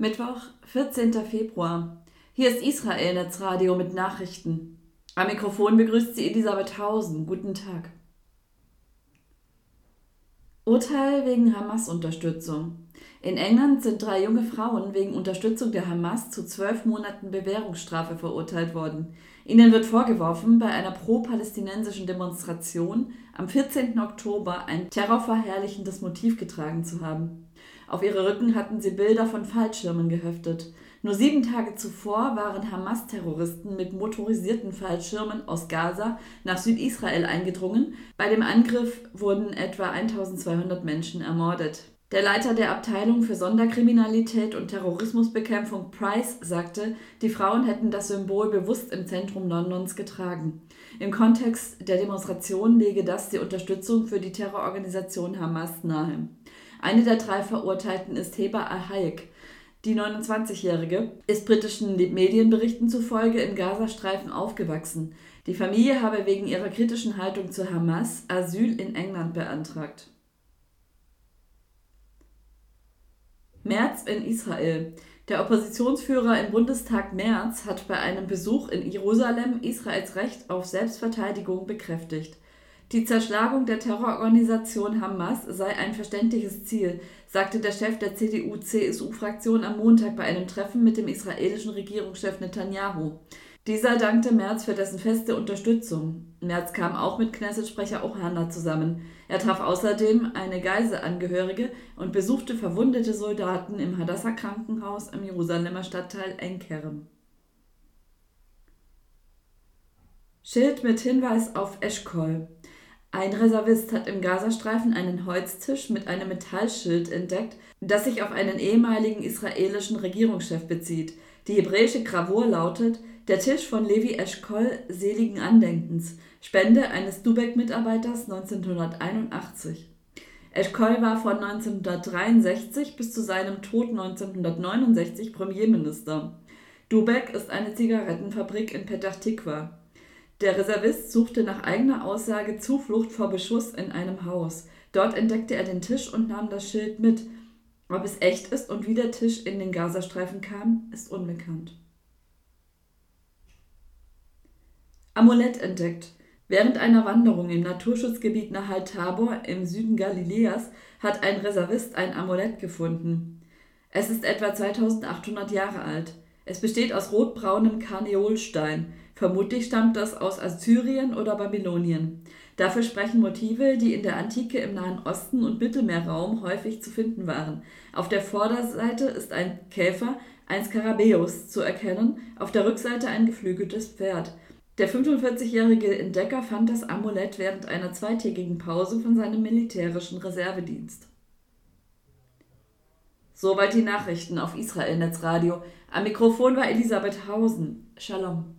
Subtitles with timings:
[0.00, 1.12] Mittwoch, 14.
[1.12, 2.02] Februar.
[2.32, 4.78] Hier ist Israel Netzradio mit Nachrichten.
[5.14, 7.26] Am Mikrofon begrüßt sie Elisabeth Hausen.
[7.26, 7.90] Guten Tag.
[10.64, 12.88] Urteil wegen Hamas-Unterstützung.
[13.20, 18.74] In England sind drei junge Frauen wegen Unterstützung der Hamas zu zwölf Monaten Bewährungsstrafe verurteilt
[18.74, 19.12] worden.
[19.44, 24.00] Ihnen wird vorgeworfen, bei einer pro-palästinensischen Demonstration am 14.
[24.00, 27.49] Oktober ein terrorverherrlichendes Motiv getragen zu haben.
[27.90, 30.72] Auf ihre Rücken hatten sie Bilder von Fallschirmen geheftet.
[31.02, 37.94] Nur sieben Tage zuvor waren Hamas-Terroristen mit motorisierten Fallschirmen aus Gaza nach Südisrael eingedrungen.
[38.16, 41.82] Bei dem Angriff wurden etwa 1200 Menschen ermordet.
[42.12, 48.50] Der Leiter der Abteilung für Sonderkriminalität und Terrorismusbekämpfung Price sagte, die Frauen hätten das Symbol
[48.50, 50.62] bewusst im Zentrum Londons getragen.
[51.00, 56.28] Im Kontext der Demonstration lege das die Unterstützung für die Terrororganisation Hamas nahe.
[56.80, 59.28] Eine der drei Verurteilten ist Heba al-Hayek.
[59.84, 65.14] Die 29-Jährige ist britischen Medienberichten zufolge im Gazastreifen aufgewachsen.
[65.46, 70.10] Die Familie habe wegen ihrer kritischen Haltung zu Hamas Asyl in England beantragt.
[73.62, 74.94] März in Israel.
[75.28, 81.66] Der Oppositionsführer im Bundestag Merz hat bei einem Besuch in Jerusalem Israels Recht auf Selbstverteidigung
[81.66, 82.36] bekräftigt.
[82.92, 89.76] Die Zerschlagung der Terrororganisation Hamas sei ein verständliches Ziel, sagte der Chef der CDU-CSU-Fraktion am
[89.76, 93.12] Montag bei einem Treffen mit dem israelischen Regierungschef Netanyahu.
[93.68, 96.34] Dieser dankte Merz für dessen feste Unterstützung.
[96.40, 99.02] Merz kam auch mit Knesset-Sprecher Ohana zusammen.
[99.28, 107.06] Er traf außerdem eine Geiselangehörige und besuchte verwundete Soldaten im Hadassah-Krankenhaus im Jerusalemer Stadtteil Enkerem.
[110.42, 112.48] Schild mit Hinweis auf Eschkol.
[113.12, 118.60] Ein Reservist hat im Gazastreifen einen Holztisch mit einem Metallschild entdeckt, das sich auf einen
[118.60, 121.14] ehemaligen israelischen Regierungschef bezieht.
[121.48, 129.90] Die hebräische Gravur lautet: Der Tisch von Levi Eshkol seligen Andenkens, Spende eines Dubek-Mitarbeiters 1981.
[130.52, 136.38] Eshkol war von 1963 bis zu seinem Tod 1969 Premierminister.
[136.88, 139.79] Dubek ist eine Zigarettenfabrik in Petach Tikwa.
[140.40, 144.66] Der Reservist suchte nach eigener Aussage Zuflucht vor Beschuss in einem Haus.
[144.92, 147.22] Dort entdeckte er den Tisch und nahm das Schild mit.
[147.90, 151.76] Ob es echt ist und wie der Tisch in den Gazastreifen kam, ist unbekannt.
[155.12, 156.12] Amulett entdeckt.
[156.48, 162.58] Während einer Wanderung im Naturschutzgebiet Nahal Tabor im Süden Galiläas hat ein Reservist ein Amulett
[162.58, 163.42] gefunden.
[163.90, 166.14] Es ist etwa 2800 Jahre alt.
[166.50, 168.92] Es besteht aus rotbraunem Karneolstein.
[169.14, 172.24] Vermutlich stammt das aus Assyrien oder Babylonien.
[172.56, 177.28] Dafür sprechen Motive, die in der Antike im Nahen Osten und Mittelmeerraum häufig zu finden
[177.28, 177.62] waren.
[177.92, 180.18] Auf der Vorderseite ist ein Käfer,
[180.48, 184.32] ein Skarabäus, zu erkennen, auf der Rückseite ein geflügeltes Pferd.
[184.78, 191.09] Der 45-jährige Entdecker fand das Amulett während einer zweitägigen Pause von seinem militärischen Reservedienst.
[193.40, 195.62] Soweit die Nachrichten auf Israel Netzradio.
[195.90, 197.90] Am Mikrofon war Elisabeth Hausen.
[197.96, 198.54] Shalom.